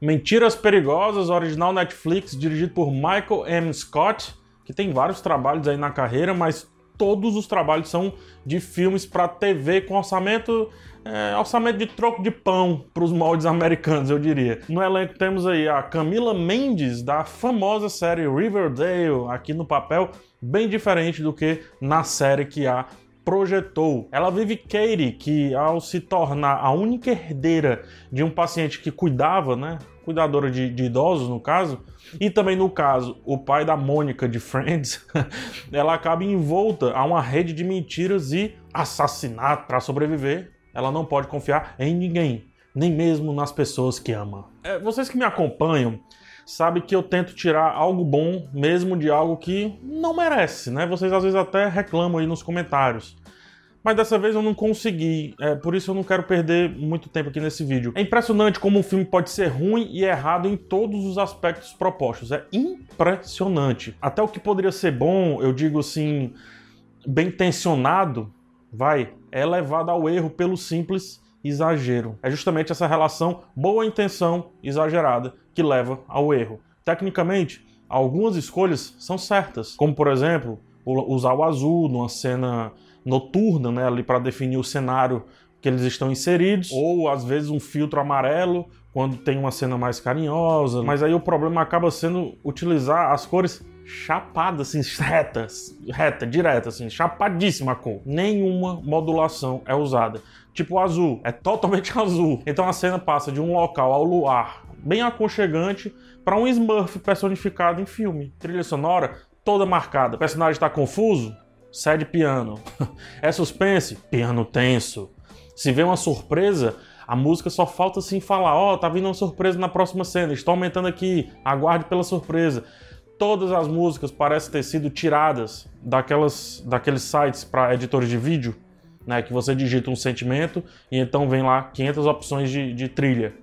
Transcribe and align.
Mentiras 0.00 0.54
Perigosas, 0.54 1.30
original 1.30 1.72
Netflix, 1.72 2.36
dirigido 2.36 2.72
por 2.74 2.90
Michael 2.90 3.46
M. 3.46 3.72
Scott, 3.72 4.34
que 4.64 4.72
tem 4.72 4.92
vários 4.92 5.20
trabalhos 5.20 5.66
aí 5.66 5.76
na 5.76 5.90
carreira, 5.90 6.34
mas 6.34 6.70
todos 6.98 7.36
os 7.36 7.46
trabalhos 7.46 7.88
são 7.88 8.12
de 8.44 8.60
filmes 8.60 9.06
para 9.06 9.28
TV 9.28 9.82
com 9.82 9.94
orçamento 9.94 10.70
é, 11.06 11.36
orçamento 11.36 11.78
de 11.78 11.86
troco 11.86 12.20
de 12.20 12.32
pão 12.32 12.84
para 12.92 13.04
os 13.04 13.12
moldes 13.12 13.46
americanos, 13.46 14.10
eu 14.10 14.18
diria. 14.18 14.60
No 14.68 14.82
elenco 14.82 15.16
temos 15.16 15.46
aí 15.46 15.68
a 15.68 15.80
Camila 15.82 16.34
Mendes, 16.34 17.00
da 17.00 17.24
famosa 17.24 17.88
série 17.88 18.28
Riverdale, 18.28 19.28
aqui 19.30 19.54
no 19.54 19.64
papel, 19.64 20.10
bem 20.42 20.68
diferente 20.68 21.22
do 21.22 21.32
que 21.32 21.62
na 21.80 22.02
série 22.02 22.44
que 22.44 22.66
a 22.66 22.86
projetou. 23.26 24.08
Ela 24.12 24.30
vive 24.30 24.56
Katie, 24.56 25.10
que 25.10 25.52
ao 25.52 25.80
se 25.80 25.98
tornar 25.98 26.58
a 26.58 26.70
única 26.70 27.10
herdeira 27.10 27.82
de 28.10 28.22
um 28.22 28.30
paciente 28.30 28.80
que 28.80 28.92
cuidava, 28.92 29.56
né, 29.56 29.80
cuidadora 30.04 30.48
de, 30.48 30.70
de 30.70 30.84
idosos 30.84 31.28
no 31.28 31.40
caso, 31.40 31.80
e 32.20 32.30
também 32.30 32.54
no 32.54 32.70
caso 32.70 33.20
o 33.24 33.36
pai 33.36 33.64
da 33.64 33.76
Mônica 33.76 34.28
de 34.28 34.38
Friends, 34.38 35.04
ela 35.72 35.92
acaba 35.92 36.22
envolta 36.22 36.92
a 36.92 37.04
uma 37.04 37.20
rede 37.20 37.52
de 37.52 37.64
mentiras 37.64 38.32
e 38.32 38.54
assassinato 38.72 39.66
para 39.66 39.80
sobreviver. 39.80 40.52
Ela 40.72 40.92
não 40.92 41.04
pode 41.04 41.26
confiar 41.26 41.74
em 41.80 41.92
ninguém, 41.96 42.44
nem 42.72 42.92
mesmo 42.92 43.32
nas 43.32 43.50
pessoas 43.50 43.98
que 43.98 44.12
ama. 44.12 44.46
É, 44.62 44.78
vocês 44.78 45.08
que 45.08 45.18
me 45.18 45.24
acompanham 45.24 45.98
sabe 46.46 46.80
que 46.80 46.94
eu 46.94 47.02
tento 47.02 47.34
tirar 47.34 47.72
algo 47.72 48.04
bom 48.04 48.48
mesmo 48.52 48.96
de 48.96 49.10
algo 49.10 49.36
que 49.36 49.76
não 49.82 50.14
merece, 50.14 50.70
né? 50.70 50.86
Vocês 50.86 51.12
às 51.12 51.24
vezes 51.24 51.36
até 51.36 51.66
reclamam 51.66 52.20
aí 52.20 52.26
nos 52.26 52.40
comentários. 52.40 53.16
Mas 53.82 53.96
dessa 53.96 54.18
vez 54.18 54.34
eu 54.34 54.42
não 54.42 54.54
consegui, 54.54 55.34
é, 55.40 55.54
por 55.56 55.74
isso 55.74 55.90
eu 55.90 55.94
não 55.94 56.04
quero 56.04 56.22
perder 56.22 56.70
muito 56.70 57.08
tempo 57.08 57.30
aqui 57.30 57.40
nesse 57.40 57.64
vídeo. 57.64 57.92
É 57.96 58.00
impressionante 58.00 58.60
como 58.60 58.78
um 58.78 58.82
filme 58.82 59.04
pode 59.04 59.30
ser 59.30 59.48
ruim 59.48 59.88
e 59.90 60.04
errado 60.04 60.48
em 60.48 60.56
todos 60.56 61.04
os 61.04 61.18
aspectos 61.18 61.72
propostos. 61.72 62.30
É 62.30 62.44
impressionante. 62.52 63.96
Até 64.00 64.22
o 64.22 64.28
que 64.28 64.40
poderia 64.40 64.72
ser 64.72 64.92
bom, 64.92 65.42
eu 65.42 65.52
digo 65.52 65.80
assim, 65.80 66.32
bem 67.06 67.30
tensionado, 67.30 68.32
vai, 68.72 69.12
é 69.32 69.44
levado 69.44 69.90
ao 69.90 70.08
erro 70.08 70.30
pelo 70.30 70.56
simples 70.56 71.20
exagero. 71.46 72.18
É 72.22 72.30
justamente 72.30 72.72
essa 72.72 72.86
relação 72.86 73.42
boa 73.54 73.84
intenção 73.84 74.50
exagerada 74.62 75.34
que 75.54 75.62
leva 75.62 76.00
ao 76.08 76.32
erro. 76.32 76.60
Tecnicamente, 76.84 77.66
algumas 77.88 78.36
escolhas 78.36 78.94
são 78.98 79.16
certas, 79.16 79.74
como 79.74 79.94
por 79.94 80.08
exemplo, 80.08 80.58
usar 80.84 81.34
o 81.34 81.42
azul 81.42 81.88
numa 81.88 82.08
cena 82.08 82.72
noturna, 83.04 83.70
né, 83.70 83.86
ali 83.86 84.02
para 84.02 84.18
definir 84.18 84.56
o 84.56 84.64
cenário 84.64 85.24
que 85.60 85.68
eles 85.68 85.82
estão 85.82 86.10
inseridos, 86.10 86.70
ou 86.72 87.08
às 87.08 87.24
vezes 87.24 87.50
um 87.50 87.58
filtro 87.58 88.00
amarelo 88.00 88.66
quando 88.92 89.16
tem 89.16 89.38
uma 89.38 89.50
cena 89.50 89.76
mais 89.76 89.98
carinhosa. 89.98 90.82
Mas 90.82 91.02
aí 91.02 91.12
o 91.12 91.20
problema 91.20 91.60
acaba 91.60 91.90
sendo 91.90 92.34
utilizar 92.44 93.12
as 93.12 93.26
cores 93.26 93.64
chapadas, 93.86 94.74
assim, 94.74 94.82
retas, 95.00 95.78
reta, 95.88 96.26
direta, 96.26 96.70
assim, 96.70 96.90
chapadíssima 96.90 97.72
a 97.72 97.74
cor. 97.76 98.02
Nenhuma 98.04 98.80
modulação 98.82 99.62
é 99.64 99.74
usada. 99.74 100.20
Tipo 100.52 100.78
azul, 100.78 101.20
é 101.22 101.30
totalmente 101.30 101.92
azul. 101.96 102.42
Então 102.44 102.68
a 102.68 102.72
cena 102.72 102.98
passa 102.98 103.30
de 103.30 103.40
um 103.40 103.52
local 103.52 103.92
ao 103.92 104.02
luar 104.02 104.66
bem 104.78 105.02
aconchegante 105.02 105.94
para 106.24 106.36
um 106.36 106.46
Smurf 106.48 106.98
personificado 106.98 107.80
em 107.80 107.86
filme. 107.86 108.34
Trilha 108.38 108.64
sonora 108.64 109.16
toda 109.44 109.64
marcada. 109.64 110.16
O 110.16 110.18
personagem 110.18 110.52
está 110.52 110.68
confuso? 110.68 111.36
Cede 111.70 112.04
piano. 112.04 112.60
é 113.22 113.30
suspense? 113.30 113.96
Piano 114.10 114.44
tenso. 114.44 115.10
Se 115.54 115.70
vê 115.70 115.82
uma 115.82 115.96
surpresa, 115.96 116.76
a 117.06 117.14
música 117.14 117.48
só 117.50 117.66
falta 117.66 118.00
assim 118.00 118.20
falar: 118.20 118.56
Ó, 118.56 118.74
oh, 118.74 118.78
tá 118.78 118.88
vindo 118.88 119.06
uma 119.06 119.14
surpresa 119.14 119.58
na 119.58 119.68
próxima 119.68 120.04
cena, 120.04 120.32
estou 120.32 120.52
aumentando 120.52 120.88
aqui, 120.88 121.30
aguarde 121.44 121.84
pela 121.84 122.02
surpresa. 122.02 122.64
Todas 123.18 123.50
as 123.52 123.66
músicas 123.66 124.10
parecem 124.10 124.52
ter 124.52 124.62
sido 124.62 124.90
tiradas 124.90 125.66
daquelas, 125.82 126.62
daqueles 126.66 127.02
sites 127.02 127.44
para 127.44 127.72
editores 127.72 128.08
de 128.08 128.18
vídeo, 128.18 128.54
né? 129.06 129.22
Que 129.22 129.32
você 129.32 129.54
digita 129.54 129.90
um 129.90 129.96
sentimento 129.96 130.62
e 130.90 130.98
então 130.98 131.28
vem 131.28 131.42
lá 131.42 131.64
500 131.72 132.06
opções 132.06 132.50
de, 132.50 132.74
de 132.74 132.88
trilha. 132.88 133.34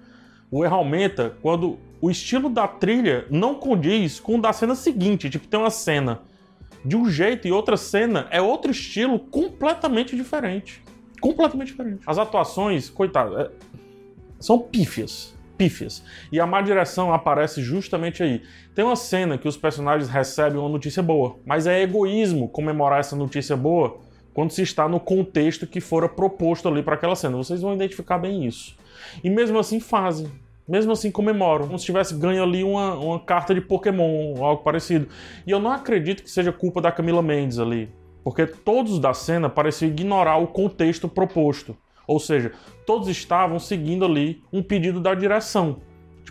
O 0.51 0.63
erro 0.63 0.75
aumenta 0.75 1.33
quando 1.41 1.79
o 1.99 2.11
estilo 2.11 2.49
da 2.49 2.67
trilha 2.67 3.25
não 3.29 3.55
condiz 3.55 4.19
com 4.19 4.35
o 4.35 4.41
da 4.41 4.53
cena 4.53 4.75
seguinte. 4.75 5.29
Tipo, 5.29 5.47
tem 5.47 5.59
uma 5.59 5.71
cena 5.71 6.21
de 6.85 6.95
um 6.95 7.09
jeito 7.09 7.47
e 7.47 7.51
outra 7.51 7.77
cena 7.77 8.27
é 8.29 8.41
outro 8.41 8.69
estilo 8.69 9.17
completamente 9.17 10.15
diferente. 10.15 10.83
Completamente 11.21 11.67
diferente. 11.67 12.01
As 12.05 12.17
atuações, 12.17 12.89
coitado, 12.89 13.39
é... 13.39 13.49
são 14.39 14.59
pífias. 14.59 15.33
Pífias. 15.57 16.03
E 16.31 16.39
a 16.39 16.45
má 16.45 16.61
direção 16.61 17.13
aparece 17.13 17.61
justamente 17.61 18.23
aí. 18.23 18.41
Tem 18.73 18.83
uma 18.83 18.95
cena 18.95 19.37
que 19.37 19.47
os 19.47 19.57
personagens 19.57 20.09
recebem 20.09 20.59
uma 20.59 20.69
notícia 20.69 21.03
boa, 21.03 21.37
mas 21.45 21.67
é 21.67 21.81
egoísmo 21.81 22.49
comemorar 22.49 22.99
essa 22.99 23.15
notícia 23.15 23.55
boa 23.55 23.99
quando 24.33 24.51
se 24.51 24.63
está 24.63 24.89
no 24.89 24.99
contexto 24.99 25.67
que 25.67 25.79
fora 25.79 26.09
proposto 26.09 26.67
ali 26.67 26.81
para 26.81 26.95
aquela 26.95 27.15
cena. 27.15 27.37
Vocês 27.37 27.61
vão 27.61 27.73
identificar 27.73 28.17
bem 28.17 28.45
isso. 28.45 28.75
E 29.23 29.29
mesmo 29.29 29.59
assim 29.59 29.79
fazem. 29.79 30.27
Mesmo 30.67 30.93
assim 30.93 31.11
comemoram, 31.11 31.67
como 31.67 31.77
se 31.77 31.85
tivesse 31.85 32.15
ganho 32.15 32.41
ali 32.41 32.63
uma, 32.63 32.95
uma 32.95 33.19
carta 33.19 33.53
de 33.53 33.59
Pokémon 33.59 34.33
ou 34.37 34.45
algo 34.45 34.63
parecido. 34.63 35.09
E 35.45 35.51
eu 35.51 35.59
não 35.59 35.71
acredito 35.71 36.23
que 36.23 36.31
seja 36.31 36.53
culpa 36.53 36.79
da 36.79 36.89
Camila 36.89 37.21
Mendes 37.21 37.59
ali, 37.59 37.91
porque 38.23 38.45
todos 38.47 38.97
da 38.97 39.13
cena 39.13 39.49
pareciam 39.49 39.89
ignorar 39.89 40.37
o 40.37 40.47
contexto 40.47 41.09
proposto. 41.09 41.75
Ou 42.07 42.19
seja, 42.19 42.51
todos 42.85 43.07
estavam 43.07 43.59
seguindo 43.59 44.05
ali 44.05 44.41
um 44.51 44.61
pedido 44.61 44.99
da 44.99 45.13
direção. 45.13 45.81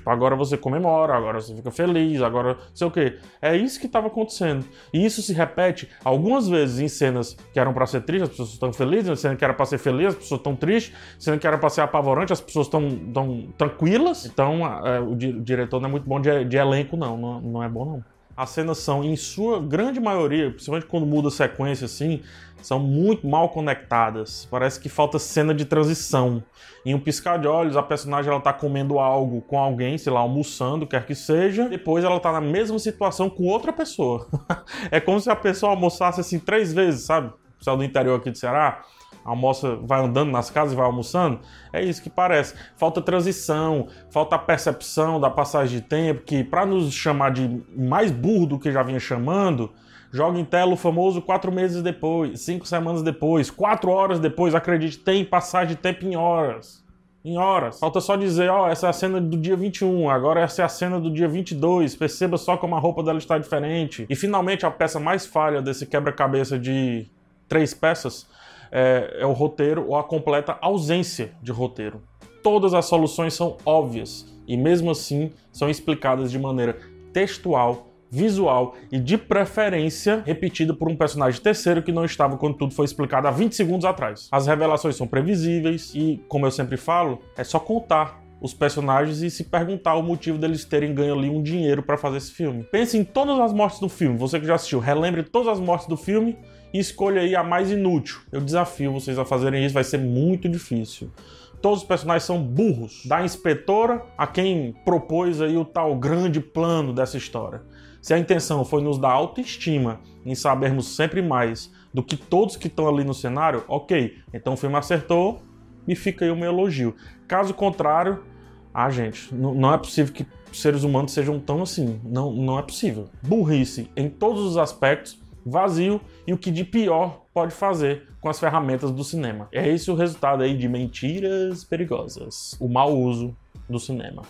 Tipo, 0.03 0.11
agora 0.11 0.35
você 0.35 0.57
comemora, 0.57 1.15
agora 1.15 1.41
você 1.41 1.55
fica 1.55 1.71
feliz, 1.71 2.21
agora 2.23 2.59
sei 2.75 2.87
o 2.87 2.91
quê. 2.91 3.19
É 3.41 3.57
isso 3.57 3.79
que 3.79 3.87
estava 3.87 4.09
acontecendo. 4.09 4.67
E 4.93 5.05
isso 5.05 5.23
se 5.23 5.33
repete 5.33 5.89
algumas 6.05 6.49
vezes 6.49 6.81
em 6.81 6.89
cenas 6.89 7.37
que 7.53 7.61
eram 7.61 7.73
para 7.73 7.87
ser 7.87 8.01
tristes, 8.01 8.25
as 8.25 8.31
pessoas 8.31 8.49
estão 8.51 8.73
felizes, 8.73 9.09
em 9.09 9.15
cenas 9.15 9.39
que 9.39 9.45
era 9.45 9.55
para 9.55 9.65
ser 9.65 9.79
feliz, 9.79 10.09
as 10.09 10.17
pessoas 10.17 10.41
estão 10.41 10.57
tristes, 10.57 10.93
cena 11.19 11.39
que 11.39 11.47
era 11.47 11.57
para 11.57 11.69
ser 11.69 11.83
apavorante, 11.83 12.33
as 12.33 12.41
pessoas 12.41 12.67
estão 12.67 12.91
tão 13.13 13.47
tranquilas. 13.57 14.27
Então, 14.27 14.67
é, 14.85 14.99
o, 14.99 15.13
o, 15.13 15.17
diretor 15.17 15.81
não 15.81 15.89
é 15.89 15.93
muito 15.93 16.09
bom 16.09 16.21
de, 16.21 16.45
de 16.47 16.57
elenco, 16.57 16.97
não. 16.97 17.17
não. 17.17 17.41
Não 17.41 17.63
é 17.63 17.69
bom, 17.69 17.85
não. 17.85 18.12
As 18.37 18.51
cenas 18.51 18.79
são, 18.79 19.05
em 19.05 19.15
sua 19.17 19.61
grande 19.61 20.01
maioria, 20.01 20.51
principalmente 20.51 20.87
quando 20.87 21.07
muda 21.07 21.29
a 21.29 21.31
sequência 21.31 21.85
assim, 21.85 22.23
são 22.63 22.79
muito 22.79 23.27
mal 23.27 23.49
conectadas. 23.51 24.47
Parece 24.51 24.81
que 24.81 24.89
falta 24.89 25.19
cena 25.19 25.53
de 25.55 25.65
transição. 25.65 26.43
Em 26.85 26.95
um 26.95 26.99
piscar 27.01 27.39
de 27.39 27.47
olhos, 27.47 27.77
a 27.77 27.83
personagem 27.83 28.31
ela 28.31 28.41
tá 28.41 28.53
comendo 28.53 28.99
algo 28.99 29.43
com 29.43 29.59
alguém, 29.59 29.99
sei 29.99 30.13
lá, 30.13 30.21
almoçando, 30.21 30.87
quer 30.87 31.05
que 31.05 31.15
seja. 31.15 31.69
Depois 31.69 32.05
ela 32.05 32.19
tá 32.21 32.33
na 32.33 32.41
mesma 32.41 32.79
situação 32.79 33.29
com 33.29 33.45
outra 33.45 33.73
pessoa. 33.73 34.27
é 34.91 34.99
como 34.99 35.21
se 35.21 35.31
a 35.31 35.37
pessoa 35.37 35.73
almoçasse 35.73 36.21
assim 36.21 36.39
três 36.39 36.73
vezes, 36.73 37.05
sabe? 37.05 37.33
Pessoal 37.59 37.77
do 37.77 37.85
interior 37.85 38.19
aqui 38.19 38.31
do 38.31 38.39
Ceará 38.39 38.83
almoça, 39.25 39.77
vai 39.77 40.05
andando 40.05 40.31
nas 40.31 40.51
casas 40.51 40.73
e 40.73 40.77
vai 40.77 40.85
almoçando. 40.85 41.41
É 41.73 41.83
isso 41.83 42.03
que 42.03 42.11
parece. 42.11 42.55
Falta 42.77 43.01
transição, 43.01 43.89
falta 44.11 44.37
a 44.37 44.39
percepção 44.39 45.21
da 45.21 45.31
passagem 45.31 45.81
de 45.81 45.85
tempo, 45.85 46.23
que 46.23 46.43
para 46.43 46.67
nos 46.67 46.93
chamar 46.93 47.31
de 47.31 47.63
mais 47.77 48.11
burro 48.11 48.47
do 48.47 48.59
que 48.59 48.73
já 48.73 48.83
vinha 48.83 49.01
chamando, 49.01 49.71
joga 50.13 50.39
em 50.39 50.45
tela 50.45 50.73
o 50.73 50.77
famoso 50.77 51.23
quatro 51.23 51.51
meses 51.51 51.83
depois, 51.83 52.41
cinco 52.41 52.67
semanas 52.67 53.03
depois, 53.03 53.51
quatro 53.51 53.91
horas 53.91 54.21
depois, 54.21 54.55
acredite, 54.55 54.99
tem 54.99 55.25
passagem 55.25 55.75
de 55.75 55.81
tempo 55.81 56.05
em 56.05 56.17
horas. 56.17 56.83
Em 57.25 57.39
horas. 57.39 57.79
Falta 57.79 58.01
só 58.01 58.17
dizer, 58.17 58.51
ó, 58.51 58.65
oh, 58.65 58.69
essa 58.69 58.89
é 58.89 58.91
a 58.91 58.93
cena 58.93 59.21
do 59.21 59.37
dia 59.37 59.57
21, 59.57 60.11
agora 60.11 60.41
essa 60.41 60.63
é 60.63 60.65
a 60.65 60.69
cena 60.69 60.99
do 60.99 61.09
dia 61.09 61.29
22, 61.29 61.95
perceba 61.95 62.37
só 62.37 62.57
como 62.57 62.75
a 62.75 62.81
roupa 62.81 63.01
dela 63.03 63.19
está 63.19 63.39
diferente. 63.39 64.05
E 64.11 64.17
finalmente 64.17 64.67
a 64.67 64.71
peça 64.73 64.99
mais 64.99 65.25
falha 65.25 65.63
desse 65.63 65.87
quebra-cabeça 65.87 66.59
de 66.59 67.07
três 67.49 67.73
peças 67.73 68.27
é, 68.73 69.19
é 69.21 69.27
o 69.27 69.33
roteiro 69.33 69.87
ou 69.87 69.97
a 69.97 70.03
completa 70.03 70.57
ausência 70.61 71.33
de 71.43 71.53
roteiro. 71.53 72.03
Todas 72.43 72.75
as 72.75 72.87
soluções 72.87 73.35
são 73.35 73.59
óbvias 73.65 74.27
e 74.49 74.57
mesmo 74.57 74.91
assim 74.91 75.31
são 75.53 75.71
explicadas 75.71 76.31
de 76.31 76.39
maneira 76.39 76.79
textual 77.13 77.93
visual 78.13 78.75
e 78.91 78.99
de 78.99 79.17
preferência 79.17 80.23
repetida 80.27 80.75
por 80.75 80.87
um 80.87 80.95
personagem 80.95 81.41
terceiro 81.41 81.83
que 81.83 81.91
não 81.91 82.05
estava 82.05 82.37
quando 82.37 82.59
tudo 82.59 82.75
foi 82.75 82.85
explicado 82.85 83.27
há 83.27 83.31
20 83.31 83.55
segundos 83.55 83.87
atrás. 83.87 84.29
As 84.31 84.47
revelações 84.47 84.97
são 84.97 85.07
previsíveis 85.07 85.95
e, 85.95 86.23
como 86.29 86.45
eu 86.45 86.51
sempre 86.51 86.77
falo, 86.77 87.21
é 87.39 87.43
só 87.43 87.59
contar 87.59 88.22
os 88.43 88.53
personagens 88.53 89.23
e 89.23 89.31
se 89.31 89.45
perguntar 89.45 89.95
o 89.95 90.03
motivo 90.03 90.37
deles 90.37 90.65
terem 90.65 90.93
ganho 90.93 91.15
ali 91.15 91.31
um 91.31 91.43
dinheiro 91.43 91.83
para 91.83 91.97
fazer 91.97 92.17
esse 92.17 92.33
filme. 92.33 92.65
Pense 92.65 92.99
em 92.99 93.05
todas 93.05 93.39
as 93.39 93.53
mortes 93.53 93.79
do 93.79 93.89
filme, 93.89 94.19
você 94.19 94.41
que 94.41 94.47
já 94.47 94.57
assistiu, 94.57 94.81
relembre 94.81 95.23
todas 95.23 95.49
as 95.49 95.61
mortes 95.61 95.87
do 95.87 95.97
filme 95.97 96.37
e 96.75 96.79
escolha 96.79 97.23
aí 97.23 97.37
a 97.37 97.45
mais 97.45 97.71
inútil. 97.71 98.21
Eu 98.33 98.41
desafio 98.41 98.93
vocês 98.93 99.19
a 99.19 99.25
fazerem 99.25 99.65
isso, 99.65 99.73
vai 99.73 99.85
ser 99.85 99.99
muito 99.99 100.49
difícil 100.49 101.11
todos 101.63 101.79
os 101.79 101.87
personagens 101.87 102.25
são 102.25 102.43
burros, 102.43 103.07
da 103.07 103.25
inspetora 103.25 104.05
a 104.19 104.27
quem 104.27 104.75
propôs 104.85 105.41
aí 105.41 105.57
o 105.57 105.65
tal 105.65 105.95
grande 105.95 106.41
plano 106.41 106.93
dessa 106.93 107.17
história. 107.17 107.63
Se 108.03 108.13
a 108.13 108.19
intenção 108.19 108.65
foi 108.65 108.83
nos 108.83 108.99
dar 108.99 109.13
autoestima 109.13 110.01
em 110.27 110.35
sabermos 110.35 110.97
sempre 110.97 111.23
mais 111.23 111.73
do 111.95 112.03
que 112.03 112.17
todos 112.17 112.57
que 112.57 112.67
estão 112.67 112.89
ali 112.89 113.05
no 113.05 113.15
cenário, 113.15 113.65
ok, 113.69 114.19
então 114.35 114.55
o 114.55 114.57
filme 114.57 114.77
acertou 114.77 115.41
e 115.87 115.95
fica 115.95 116.25
aí 116.25 116.31
o 116.33 116.37
meu 116.37 116.51
elogio. 116.51 116.97
Caso 117.29 117.55
contrário, 117.55 118.25
Ah, 118.75 118.91
gente, 118.91 119.35
não 119.35 119.73
é 119.73 119.79
possível 119.79 120.13
que 120.13 120.27
seres 120.53 120.83
humanos 120.83 121.13
sejam 121.13 121.39
tão 121.39 121.63
assim. 121.63 122.01
Não, 122.05 122.33
não 122.33 122.59
é 122.59 122.63
possível. 122.63 123.09
Burrice 123.23 123.91
em 123.97 124.09
todos 124.09 124.43
os 124.43 124.57
aspectos, 124.57 125.21
vazio 125.45 126.01
e 126.27 126.33
o 126.33 126.39
que 126.39 126.51
de 126.51 126.65
pior 126.65 127.23
pode 127.35 127.53
fazer 127.53 128.09
com 128.21 128.29
as 128.29 128.39
ferramentas 128.39 128.91
do 128.91 129.03
cinema. 129.03 129.49
É 129.53 129.69
esse 129.69 129.91
o 129.91 129.95
resultado 129.95 130.43
aí 130.43 130.57
de 130.57 130.69
mentiras 130.69 131.65
perigosas. 131.65 132.57
O 132.61 132.69
mau 132.69 132.97
uso 132.97 133.37
do 133.69 133.79
cinema. 133.79 134.23